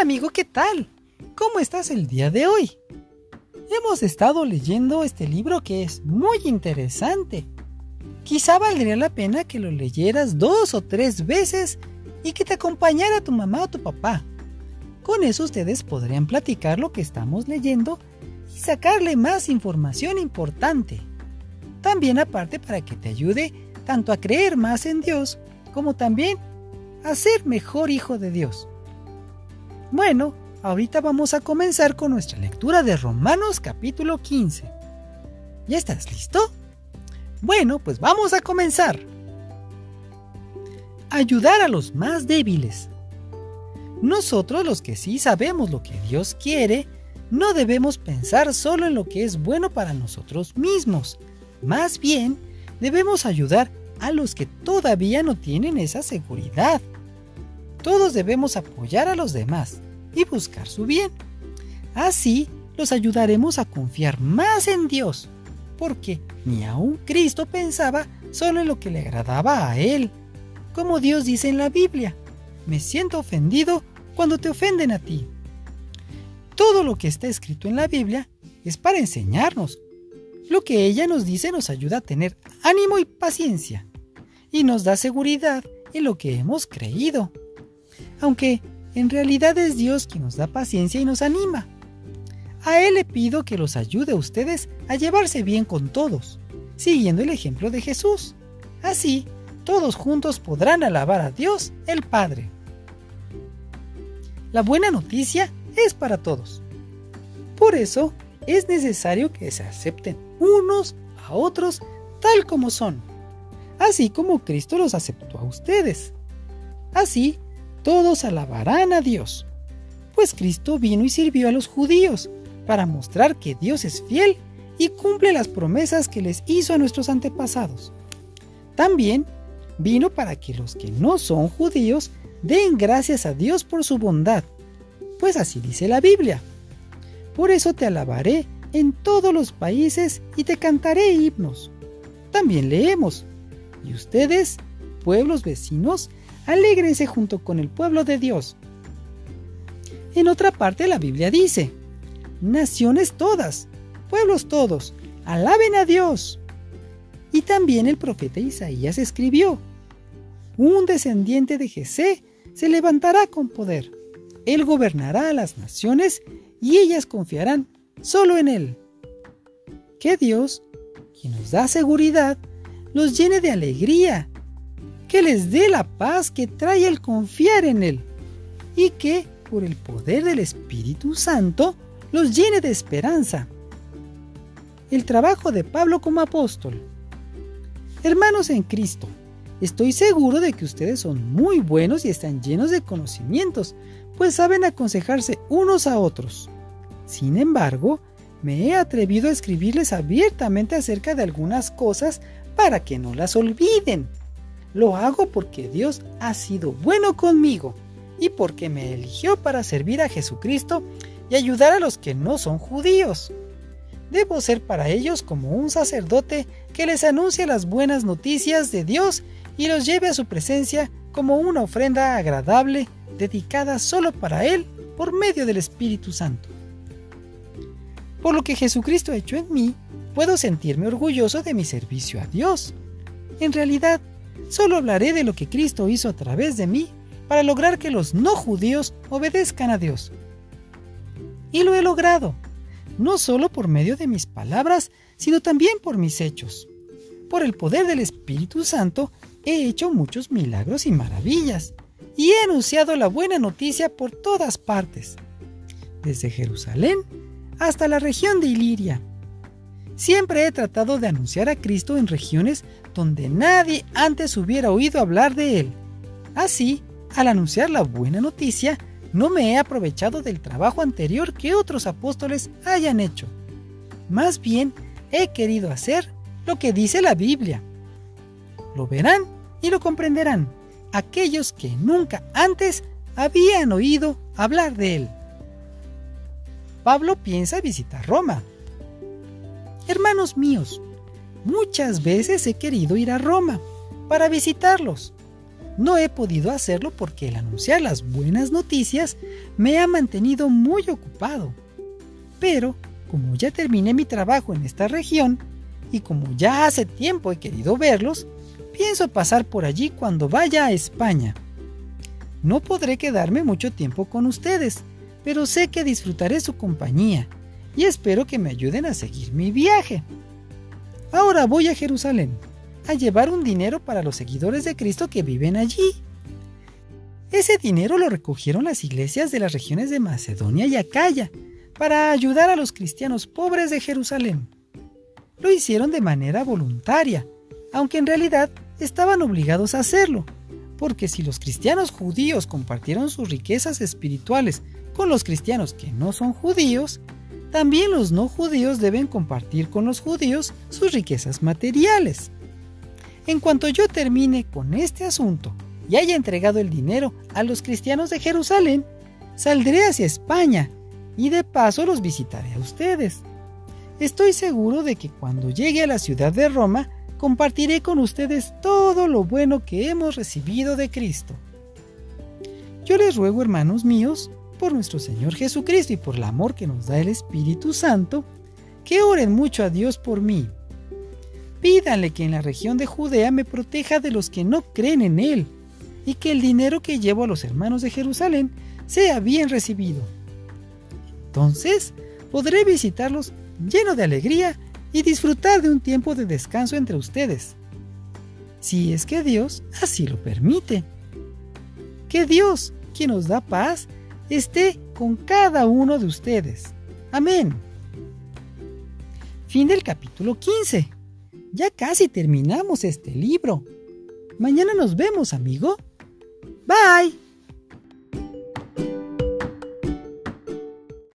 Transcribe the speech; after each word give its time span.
Hola 0.00 0.12
amigo, 0.12 0.30
¿qué 0.30 0.46
tal? 0.46 0.88
¿Cómo 1.34 1.58
estás 1.60 1.90
el 1.90 2.06
día 2.06 2.30
de 2.30 2.46
hoy? 2.46 2.70
Hemos 3.70 4.02
estado 4.02 4.46
leyendo 4.46 5.04
este 5.04 5.28
libro 5.28 5.60
que 5.60 5.82
es 5.82 6.02
muy 6.06 6.38
interesante. 6.46 7.46
Quizá 8.24 8.58
valdría 8.58 8.96
la 8.96 9.10
pena 9.10 9.44
que 9.44 9.58
lo 9.58 9.70
leyeras 9.70 10.38
dos 10.38 10.72
o 10.72 10.80
tres 10.80 11.26
veces 11.26 11.78
y 12.24 12.32
que 12.32 12.46
te 12.46 12.54
acompañara 12.54 13.20
tu 13.20 13.30
mamá 13.30 13.64
o 13.64 13.68
tu 13.68 13.82
papá. 13.82 14.24
Con 15.02 15.22
eso 15.22 15.44
ustedes 15.44 15.82
podrían 15.82 16.26
platicar 16.26 16.80
lo 16.80 16.92
que 16.92 17.02
estamos 17.02 17.46
leyendo 17.46 17.98
y 18.56 18.58
sacarle 18.58 19.16
más 19.16 19.50
información 19.50 20.16
importante. 20.16 21.02
También 21.82 22.18
aparte 22.18 22.58
para 22.58 22.80
que 22.80 22.96
te 22.96 23.10
ayude 23.10 23.52
tanto 23.84 24.12
a 24.12 24.16
creer 24.16 24.56
más 24.56 24.86
en 24.86 25.02
Dios 25.02 25.38
como 25.74 25.94
también 25.94 26.38
a 27.04 27.14
ser 27.14 27.44
mejor 27.44 27.90
hijo 27.90 28.16
de 28.16 28.30
Dios. 28.30 28.66
Bueno, 29.92 30.34
ahorita 30.62 31.00
vamos 31.00 31.34
a 31.34 31.40
comenzar 31.40 31.96
con 31.96 32.12
nuestra 32.12 32.38
lectura 32.38 32.84
de 32.84 32.96
Romanos 32.96 33.58
capítulo 33.58 34.18
15. 34.18 34.70
¿Ya 35.66 35.78
estás 35.78 36.12
listo? 36.12 36.38
Bueno, 37.42 37.80
pues 37.80 37.98
vamos 37.98 38.32
a 38.32 38.40
comenzar. 38.40 39.00
Ayudar 41.10 41.60
a 41.60 41.66
los 41.66 41.92
más 41.92 42.28
débiles. 42.28 42.88
Nosotros 44.00 44.64
los 44.64 44.80
que 44.80 44.94
sí 44.94 45.18
sabemos 45.18 45.70
lo 45.70 45.82
que 45.82 46.00
Dios 46.08 46.36
quiere, 46.40 46.86
no 47.32 47.52
debemos 47.52 47.98
pensar 47.98 48.54
solo 48.54 48.86
en 48.86 48.94
lo 48.94 49.04
que 49.04 49.24
es 49.24 49.42
bueno 49.42 49.70
para 49.70 49.92
nosotros 49.92 50.56
mismos. 50.56 51.18
Más 51.62 51.98
bien, 51.98 52.38
debemos 52.78 53.26
ayudar 53.26 53.72
a 53.98 54.12
los 54.12 54.36
que 54.36 54.46
todavía 54.46 55.24
no 55.24 55.36
tienen 55.36 55.78
esa 55.78 56.02
seguridad. 56.02 56.80
Todos 57.82 58.12
debemos 58.12 58.56
apoyar 58.56 59.08
a 59.08 59.16
los 59.16 59.32
demás 59.32 59.80
y 60.14 60.24
buscar 60.24 60.68
su 60.68 60.86
bien. 60.86 61.10
Así 61.94 62.48
los 62.76 62.92
ayudaremos 62.92 63.58
a 63.58 63.64
confiar 63.64 64.20
más 64.20 64.68
en 64.68 64.88
Dios, 64.88 65.28
porque 65.78 66.20
ni 66.44 66.64
aun 66.64 66.98
Cristo 67.04 67.46
pensaba 67.46 68.06
solo 68.30 68.60
en 68.60 68.68
lo 68.68 68.78
que 68.78 68.90
le 68.90 69.00
agradaba 69.00 69.70
a 69.70 69.78
Él. 69.78 70.10
Como 70.74 71.00
Dios 71.00 71.24
dice 71.24 71.48
en 71.48 71.58
la 71.58 71.68
Biblia, 71.68 72.14
me 72.66 72.80
siento 72.80 73.18
ofendido 73.18 73.82
cuando 74.14 74.38
te 74.38 74.48
ofenden 74.48 74.92
a 74.92 74.98
ti. 74.98 75.26
Todo 76.54 76.82
lo 76.82 76.96
que 76.96 77.08
está 77.08 77.26
escrito 77.26 77.68
en 77.68 77.76
la 77.76 77.88
Biblia 77.88 78.28
es 78.64 78.76
para 78.76 78.98
enseñarnos. 78.98 79.78
Lo 80.48 80.62
que 80.62 80.86
ella 80.86 81.06
nos 81.06 81.24
dice 81.24 81.52
nos 81.52 81.70
ayuda 81.70 81.98
a 81.98 82.02
tener 82.02 82.36
ánimo 82.62 82.98
y 82.98 83.04
paciencia, 83.04 83.86
y 84.52 84.64
nos 84.64 84.84
da 84.84 84.96
seguridad 84.96 85.64
en 85.92 86.04
lo 86.04 86.18
que 86.18 86.36
hemos 86.36 86.66
creído. 86.66 87.32
Aunque 88.20 88.60
en 88.94 89.10
realidad 89.10 89.56
es 89.58 89.76
Dios 89.76 90.06
quien 90.06 90.24
nos 90.24 90.36
da 90.36 90.46
paciencia 90.46 91.00
y 91.00 91.04
nos 91.04 91.22
anima. 91.22 91.66
A 92.64 92.82
Él 92.82 92.94
le 92.94 93.04
pido 93.04 93.44
que 93.44 93.56
los 93.56 93.76
ayude 93.76 94.12
a 94.12 94.16
ustedes 94.16 94.68
a 94.88 94.96
llevarse 94.96 95.42
bien 95.42 95.64
con 95.64 95.88
todos, 95.88 96.38
siguiendo 96.76 97.22
el 97.22 97.30
ejemplo 97.30 97.70
de 97.70 97.80
Jesús. 97.80 98.34
Así, 98.82 99.26
todos 99.64 99.94
juntos 99.94 100.40
podrán 100.40 100.82
alabar 100.82 101.20
a 101.20 101.30
Dios 101.30 101.72
el 101.86 102.02
Padre. 102.02 102.50
La 104.52 104.62
buena 104.62 104.90
noticia 104.90 105.50
es 105.76 105.94
para 105.94 106.18
todos. 106.18 106.62
Por 107.56 107.74
eso 107.74 108.12
es 108.46 108.68
necesario 108.68 109.32
que 109.32 109.50
se 109.50 109.62
acepten 109.62 110.16
unos 110.40 110.96
a 111.28 111.34
otros 111.34 111.80
tal 112.20 112.44
como 112.46 112.70
son, 112.70 113.00
así 113.78 114.10
como 114.10 114.40
Cristo 114.40 114.76
los 114.76 114.94
aceptó 114.94 115.38
a 115.38 115.44
ustedes. 115.44 116.12
Así, 116.92 117.38
todos 117.82 118.24
alabarán 118.24 118.92
a 118.92 119.00
Dios, 119.00 119.46
pues 120.14 120.34
Cristo 120.34 120.78
vino 120.78 121.04
y 121.04 121.08
sirvió 121.08 121.48
a 121.48 121.52
los 121.52 121.66
judíos 121.66 122.28
para 122.66 122.86
mostrar 122.86 123.36
que 123.36 123.54
Dios 123.54 123.84
es 123.84 124.02
fiel 124.02 124.36
y 124.78 124.88
cumple 124.88 125.32
las 125.32 125.48
promesas 125.48 126.08
que 126.08 126.22
les 126.22 126.42
hizo 126.46 126.74
a 126.74 126.78
nuestros 126.78 127.08
antepasados. 127.08 127.92
También 128.76 129.26
vino 129.78 130.10
para 130.10 130.36
que 130.36 130.54
los 130.54 130.74
que 130.74 130.90
no 130.90 131.18
son 131.18 131.48
judíos 131.48 132.10
den 132.42 132.78
gracias 132.78 133.26
a 133.26 133.34
Dios 133.34 133.64
por 133.64 133.84
su 133.84 133.98
bondad, 133.98 134.44
pues 135.18 135.36
así 135.36 135.60
dice 135.60 135.88
la 135.88 136.00
Biblia. 136.00 136.40
Por 137.34 137.50
eso 137.50 137.74
te 137.74 137.86
alabaré 137.86 138.46
en 138.72 138.92
todos 138.92 139.32
los 139.34 139.52
países 139.52 140.22
y 140.36 140.44
te 140.44 140.56
cantaré 140.56 141.12
himnos. 141.12 141.70
También 142.30 142.68
leemos, 142.68 143.24
y 143.84 143.92
ustedes, 143.92 144.56
pueblos 145.04 145.42
vecinos, 145.42 146.10
alégrense 146.52 147.06
junto 147.06 147.38
con 147.38 147.58
el 147.58 147.68
pueblo 147.68 148.04
de 148.04 148.18
Dios. 148.18 148.56
En 150.14 150.28
otra 150.28 150.50
parte 150.50 150.88
la 150.88 150.98
Biblia 150.98 151.30
dice, 151.30 151.70
naciones 152.40 153.12
todas, 153.12 153.68
pueblos 154.08 154.48
todos, 154.48 154.94
alaben 155.24 155.74
a 155.74 155.84
Dios. 155.84 156.40
Y 157.32 157.42
también 157.42 157.86
el 157.86 157.96
profeta 157.96 158.40
Isaías 158.40 158.98
escribió, 158.98 159.58
un 160.56 160.86
descendiente 160.86 161.58
de 161.58 161.68
Jesé 161.68 162.24
se 162.54 162.68
levantará 162.68 163.26
con 163.26 163.48
poder. 163.48 163.92
Él 164.46 164.64
gobernará 164.64 165.28
a 165.28 165.32
las 165.32 165.56
naciones 165.58 166.22
y 166.60 166.78
ellas 166.78 167.06
confiarán 167.06 167.68
solo 168.00 168.36
en 168.36 168.48
Él. 168.48 168.76
Que 170.00 170.16
Dios, 170.16 170.62
quien 171.20 171.34
nos 171.34 171.52
da 171.52 171.68
seguridad, 171.68 172.38
los 172.92 173.16
llene 173.16 173.40
de 173.40 173.50
alegría 173.50 174.29
que 175.10 175.22
les 175.22 175.50
dé 175.50 175.68
la 175.68 175.82
paz 175.82 176.30
que 176.30 176.46
trae 176.46 176.86
el 176.86 177.00
confiar 177.00 177.64
en 177.64 177.82
Él 177.82 178.00
y 178.76 178.90
que, 178.90 179.26
por 179.50 179.64
el 179.64 179.74
poder 179.74 180.22
del 180.22 180.38
Espíritu 180.38 181.16
Santo, 181.16 181.74
los 182.12 182.34
llene 182.34 182.60
de 182.60 182.70
esperanza. 182.70 183.48
El 184.88 185.04
trabajo 185.04 185.50
de 185.50 185.64
Pablo 185.64 186.00
como 186.00 186.20
apóstol. 186.20 186.80
Hermanos 188.04 188.50
en 188.50 188.62
Cristo, 188.62 189.08
estoy 189.60 189.90
seguro 189.90 190.38
de 190.38 190.52
que 190.52 190.64
ustedes 190.64 191.00
son 191.00 191.32
muy 191.32 191.58
buenos 191.58 192.04
y 192.04 192.08
están 192.08 192.40
llenos 192.40 192.70
de 192.70 192.80
conocimientos, 192.80 193.74
pues 194.16 194.36
saben 194.36 194.64
aconsejarse 194.64 195.40
unos 195.48 195.88
a 195.88 195.98
otros. 195.98 196.48
Sin 197.06 197.36
embargo, 197.36 197.98
me 198.42 198.68
he 198.68 198.76
atrevido 198.76 199.28
a 199.28 199.32
escribirles 199.32 199.92
abiertamente 199.92 200.76
acerca 200.76 201.16
de 201.16 201.24
algunas 201.24 201.72
cosas 201.72 202.20
para 202.54 202.84
que 202.84 203.00
no 203.00 203.12
las 203.12 203.34
olviden 203.34 204.08
lo 204.74 204.96
hago 204.96 205.26
porque 205.26 205.68
Dios 205.68 206.02
ha 206.20 206.34
sido 206.34 206.72
bueno 206.72 207.16
conmigo 207.16 207.74
y 208.18 208.28
porque 208.28 208.68
me 208.68 208.92
eligió 208.94 209.36
para 209.36 209.62
servir 209.62 210.02
a 210.02 210.08
Jesucristo 210.08 210.82
y 211.28 211.36
ayudar 211.36 211.72
a 211.72 211.80
los 211.80 211.98
que 211.98 212.14
no 212.14 212.38
son 212.38 212.58
judíos. 212.58 213.32
Debo 214.10 214.40
ser 214.40 214.60
para 214.60 214.88
ellos 214.88 215.22
como 215.22 215.50
un 215.50 215.70
sacerdote 215.70 216.46
que 216.72 216.86
les 216.86 217.04
anuncie 217.04 217.46
las 217.46 217.66
buenas 217.66 218.04
noticias 218.04 218.72
de 218.72 218.84
Dios 218.84 219.22
y 219.56 219.68
los 219.68 219.86
lleve 219.86 220.08
a 220.08 220.14
su 220.14 220.24
presencia 220.24 220.90
como 221.12 221.38
una 221.38 221.62
ofrenda 221.62 222.16
agradable 222.16 222.88
dedicada 223.18 223.78
solo 223.78 224.12
para 224.12 224.44
Él 224.44 224.66
por 224.96 225.12
medio 225.12 225.46
del 225.46 225.56
Espíritu 225.56 226.12
Santo. 226.12 226.48
Por 228.22 228.34
lo 228.34 228.42
que 228.42 228.56
Jesucristo 228.56 229.12
ha 229.12 229.16
hecho 229.16 229.36
en 229.36 229.52
mí, 229.52 229.74
puedo 230.14 230.36
sentirme 230.36 230.88
orgulloso 230.88 231.42
de 231.42 231.54
mi 231.54 231.64
servicio 231.64 232.20
a 232.20 232.26
Dios. 232.26 232.74
En 233.38 233.52
realidad, 233.52 234.00
Solo 234.50 234.76
hablaré 234.76 235.12
de 235.12 235.22
lo 235.22 235.32
que 235.32 235.48
Cristo 235.48 235.88
hizo 235.88 236.08
a 236.08 236.12
través 236.12 236.56
de 236.56 236.66
mí 236.66 236.88
para 237.28 237.44
lograr 237.44 237.78
que 237.78 237.92
los 237.92 238.14
no 238.14 238.34
judíos 238.34 238.92
obedezcan 239.08 239.70
a 239.70 239.78
Dios. 239.78 240.10
Y 241.52 241.62
lo 241.62 241.72
he 241.72 241.82
logrado, 241.82 242.34
no 242.98 243.16
solo 243.16 243.48
por 243.48 243.68
medio 243.68 243.96
de 243.96 244.08
mis 244.08 244.26
palabras, 244.26 244.90
sino 245.16 245.40
también 245.40 245.78
por 245.80 245.98
mis 245.98 246.20
hechos. 246.20 246.68
Por 247.30 247.44
el 247.44 247.52
poder 247.52 247.86
del 247.86 248.00
Espíritu 248.00 248.64
Santo 248.64 249.12
he 249.44 249.68
hecho 249.68 249.92
muchos 249.92 250.32
milagros 250.32 250.84
y 250.84 250.90
maravillas, 250.90 251.72
y 252.16 252.30
he 252.30 252.42
anunciado 252.42 252.96
la 252.96 253.06
buena 253.06 253.38
noticia 253.38 253.88
por 253.88 254.10
todas 254.10 254.58
partes, 254.58 255.14
desde 256.02 256.28
Jerusalén 256.28 256.98
hasta 257.60 257.86
la 257.86 258.00
región 258.00 258.40
de 258.40 258.48
Iliria 258.48 259.00
Siempre 260.00 260.46
he 260.46 260.50
tratado 260.50 260.98
de 260.98 261.08
anunciar 261.08 261.50
a 261.50 261.56
Cristo 261.56 261.98
en 261.98 262.06
regiones 262.06 262.64
donde 262.94 263.28
nadie 263.28 263.84
antes 263.92 264.34
hubiera 264.38 264.70
oído 264.70 264.98
hablar 264.98 265.34
de 265.34 265.60
Él. 265.60 265.72
Así, 266.34 266.82
al 267.14 267.28
anunciar 267.28 267.68
la 267.68 267.82
buena 267.82 268.22
noticia, 268.22 268.78
no 269.12 269.28
me 269.28 269.52
he 269.52 269.58
aprovechado 269.58 270.22
del 270.22 270.40
trabajo 270.40 270.80
anterior 270.80 271.34
que 271.34 271.54
otros 271.54 271.86
apóstoles 271.86 272.48
hayan 272.64 272.98
hecho. 272.98 273.26
Más 274.08 274.40
bien, 274.40 274.72
he 275.12 275.28
querido 275.28 275.70
hacer 275.70 276.08
lo 276.46 276.58
que 276.58 276.72
dice 276.72 277.02
la 277.02 277.14
Biblia. 277.14 277.60
Lo 278.74 278.86
verán 278.86 279.24
y 279.60 279.68
lo 279.68 279.80
comprenderán 279.80 280.48
aquellos 280.94 281.52
que 281.52 281.76
nunca 281.76 282.22
antes 282.32 282.84
habían 283.16 283.70
oído 283.70 284.16
hablar 284.34 284.78
de 284.78 284.96
Él. 284.96 285.08
Pablo 286.84 287.16
piensa 287.16 287.60
visitar 287.60 288.06
Roma 288.06 288.42
Hermanos 289.90 290.36
míos, 290.36 290.80
muchas 291.44 292.04
veces 292.04 292.46
he 292.46 292.54
querido 292.54 292.96
ir 292.96 293.10
a 293.10 293.18
Roma 293.18 293.60
para 294.08 294.28
visitarlos, 294.28 295.12
No 295.78 295.96
he 295.96 296.08
podido 296.08 296.52
hacerlo 296.52 296.92
porque 296.92 297.26
el 297.26 297.34
anunciar 297.34 297.80
las 297.80 298.08
buenas 298.08 298.52
noticias 298.52 299.16
me 299.56 299.80
ha 299.80 299.88
mantenido 299.88 300.48
muy 300.48 300.88
ocupado. 300.88 301.52
Pero, 302.38 302.76
como 303.10 303.34
ya 303.34 303.50
terminé 303.50 303.92
mi 303.92 304.04
trabajo 304.04 304.54
en 304.54 304.64
esta 304.64 304.86
región, 304.86 305.40
y 305.90 305.98
como 305.98 306.36
ya 306.36 306.66
hace 306.66 306.86
tiempo 306.86 307.32
he 307.32 307.40
querido 307.40 307.76
verlos, 307.76 308.28
pienso 308.72 309.08
pasar 309.08 309.44
por 309.44 309.64
allí 309.64 309.90
cuando 309.90 310.28
vaya 310.28 310.66
a 310.66 310.72
España. 310.72 311.34
No 312.44 312.60
podré 312.60 312.96
quedarme 312.96 313.42
mucho 313.42 313.72
tiempo 313.72 314.04
con 314.04 314.26
ustedes, 314.26 314.84
pero 315.24 315.46
sé 315.46 315.66
que 315.66 315.82
disfrutaré 315.82 316.40
su 316.40 316.56
compañía 316.56 317.26
y 317.76 317.84
espero 317.84 318.26
que 318.26 318.38
me 318.38 318.50
ayuden 318.50 318.86
a 318.86 318.94
seguir 318.94 319.32
mi 319.32 319.50
viaje. 319.50 320.02
Ahora 321.12 321.46
voy 321.46 321.68
a 321.68 321.74
Jerusalén 321.74 322.36
a 322.86 322.94
llevar 322.94 323.30
un 323.30 323.44
dinero 323.44 323.84
para 323.84 324.02
los 324.02 324.16
seguidores 324.16 324.64
de 324.64 324.76
Cristo 324.76 325.08
que 325.08 325.22
viven 325.22 325.56
allí. 325.56 325.92
Ese 327.30 327.58
dinero 327.58 327.98
lo 327.98 328.08
recogieron 328.08 328.64
las 328.64 328.82
iglesias 328.84 329.30
de 329.30 329.38
las 329.38 329.52
regiones 329.52 329.90
de 329.90 330.00
Macedonia 330.00 330.66
y 330.66 330.76
Acaya 330.76 331.30
para 331.78 332.10
ayudar 332.10 332.50
a 332.50 332.56
los 332.56 332.72
cristianos 332.72 333.26
pobres 333.26 333.70
de 333.70 333.80
Jerusalén. 333.80 334.48
Lo 335.38 335.50
hicieron 335.50 335.90
de 335.90 336.00
manera 336.00 336.44
voluntaria, 336.44 337.26
aunque 337.72 337.98
en 337.98 338.06
realidad 338.06 338.50
estaban 338.80 339.22
obligados 339.22 339.74
a 339.74 339.80
hacerlo, 339.80 340.26
porque 340.76 341.08
si 341.08 341.22
los 341.22 341.38
cristianos 341.38 341.90
judíos 341.90 342.46
compartieron 342.46 343.10
sus 343.10 343.28
riquezas 343.30 343.80
espirituales 343.80 344.62
con 344.94 345.08
los 345.08 345.24
cristianos 345.24 345.72
que 345.72 345.92
no 345.92 346.12
son 346.12 346.32
judíos, 346.32 347.00
también 347.50 347.90
los 347.90 348.12
no 348.12 348.28
judíos 348.28 348.78
deben 348.78 349.06
compartir 349.06 349.68
con 349.70 349.84
los 349.84 350.00
judíos 350.00 350.54
sus 350.68 350.92
riquezas 350.92 351.42
materiales. 351.42 352.30
En 353.26 353.40
cuanto 353.40 353.68
yo 353.68 353.88
termine 353.88 354.44
con 354.44 354.74
este 354.74 355.04
asunto 355.04 355.52
y 355.88 355.96
haya 355.96 356.16
entregado 356.16 356.58
el 356.58 356.70
dinero 356.70 357.12
a 357.34 357.42
los 357.42 357.62
cristianos 357.62 358.10
de 358.10 358.20
Jerusalén, 358.20 358.84
saldré 359.34 359.86
hacia 359.86 360.06
España 360.06 360.70
y 361.16 361.28
de 361.30 361.44
paso 361.44 361.84
los 361.84 362.00
visitaré 362.00 362.54
a 362.54 362.58
ustedes. 362.58 363.20
Estoy 363.98 364.32
seguro 364.32 364.82
de 364.82 364.96
que 364.96 365.10
cuando 365.10 365.50
llegue 365.50 365.82
a 365.82 365.86
la 365.86 365.98
ciudad 365.98 366.32
de 366.32 366.48
Roma, 366.48 366.88
compartiré 367.18 367.82
con 367.82 367.98
ustedes 367.98 368.54
todo 368.62 369.06
lo 369.06 369.24
bueno 369.24 369.64
que 369.64 369.90
hemos 369.90 370.16
recibido 370.16 370.76
de 370.76 370.90
Cristo. 370.90 371.34
Yo 372.84 372.96
les 372.96 373.16
ruego, 373.16 373.42
hermanos 373.42 373.84
míos, 373.84 374.30
por 374.60 374.74
nuestro 374.74 374.98
Señor 374.98 375.34
Jesucristo 375.34 375.94
y 375.94 375.96
por 375.96 376.16
el 376.16 376.22
amor 376.22 376.54
que 376.54 376.66
nos 376.66 376.86
da 376.86 376.98
el 376.98 377.08
Espíritu 377.08 377.72
Santo, 377.72 378.26
que 378.84 379.00
oren 379.00 379.32
mucho 379.32 379.64
a 379.64 379.70
Dios 379.70 379.96
por 379.96 380.20
mí. 380.20 380.50
Pídanle 381.62 382.10
que 382.10 382.24
en 382.24 382.32
la 382.32 382.42
región 382.42 382.76
de 382.76 382.84
Judea 382.84 383.30
me 383.30 383.46
proteja 383.46 384.00
de 384.00 384.10
los 384.10 384.28
que 384.28 384.44
no 384.44 384.60
creen 384.60 385.00
en 385.00 385.18
Él, 385.18 385.46
y 386.04 386.12
que 386.12 386.30
el 386.30 386.42
dinero 386.42 386.82
que 386.82 386.98
llevo 386.98 387.24
a 387.24 387.26
los 387.26 387.42
hermanos 387.42 387.80
de 387.80 387.88
Jerusalén 387.88 388.50
sea 388.86 389.18
bien 389.18 389.48
recibido. 389.48 390.02
Entonces 391.26 391.94
podré 392.30 392.62
visitarlos 392.64 393.32
lleno 393.66 393.94
de 393.94 394.04
alegría 394.04 394.58
y 394.92 395.02
disfrutar 395.02 395.62
de 395.62 395.70
un 395.70 395.80
tiempo 395.80 396.14
de 396.14 396.26
descanso 396.26 396.76
entre 396.76 396.96
ustedes, 396.96 397.56
si 398.60 398.92
es 398.92 399.06
que 399.06 399.22
Dios 399.22 399.62
así 399.80 400.06
lo 400.06 400.22
permite. 400.22 400.84
Que 402.10 402.26
Dios, 402.26 402.74
quien 402.92 403.10
nos 403.10 403.26
da 403.26 403.40
paz, 403.40 403.88
esté 404.30 404.78
con 404.94 405.16
cada 405.16 405.66
uno 405.66 405.98
de 405.98 406.06
ustedes. 406.06 406.72
Amén. 407.12 407.54
Fin 409.48 409.68
del 409.68 409.82
capítulo 409.82 410.38
15. 410.38 410.88
Ya 411.52 411.70
casi 411.70 412.08
terminamos 412.08 412.84
este 412.84 413.10
libro. 413.10 413.64
Mañana 414.38 414.72
nos 414.74 414.96
vemos, 414.96 415.34
amigo. 415.34 415.76
Bye. 416.66 417.19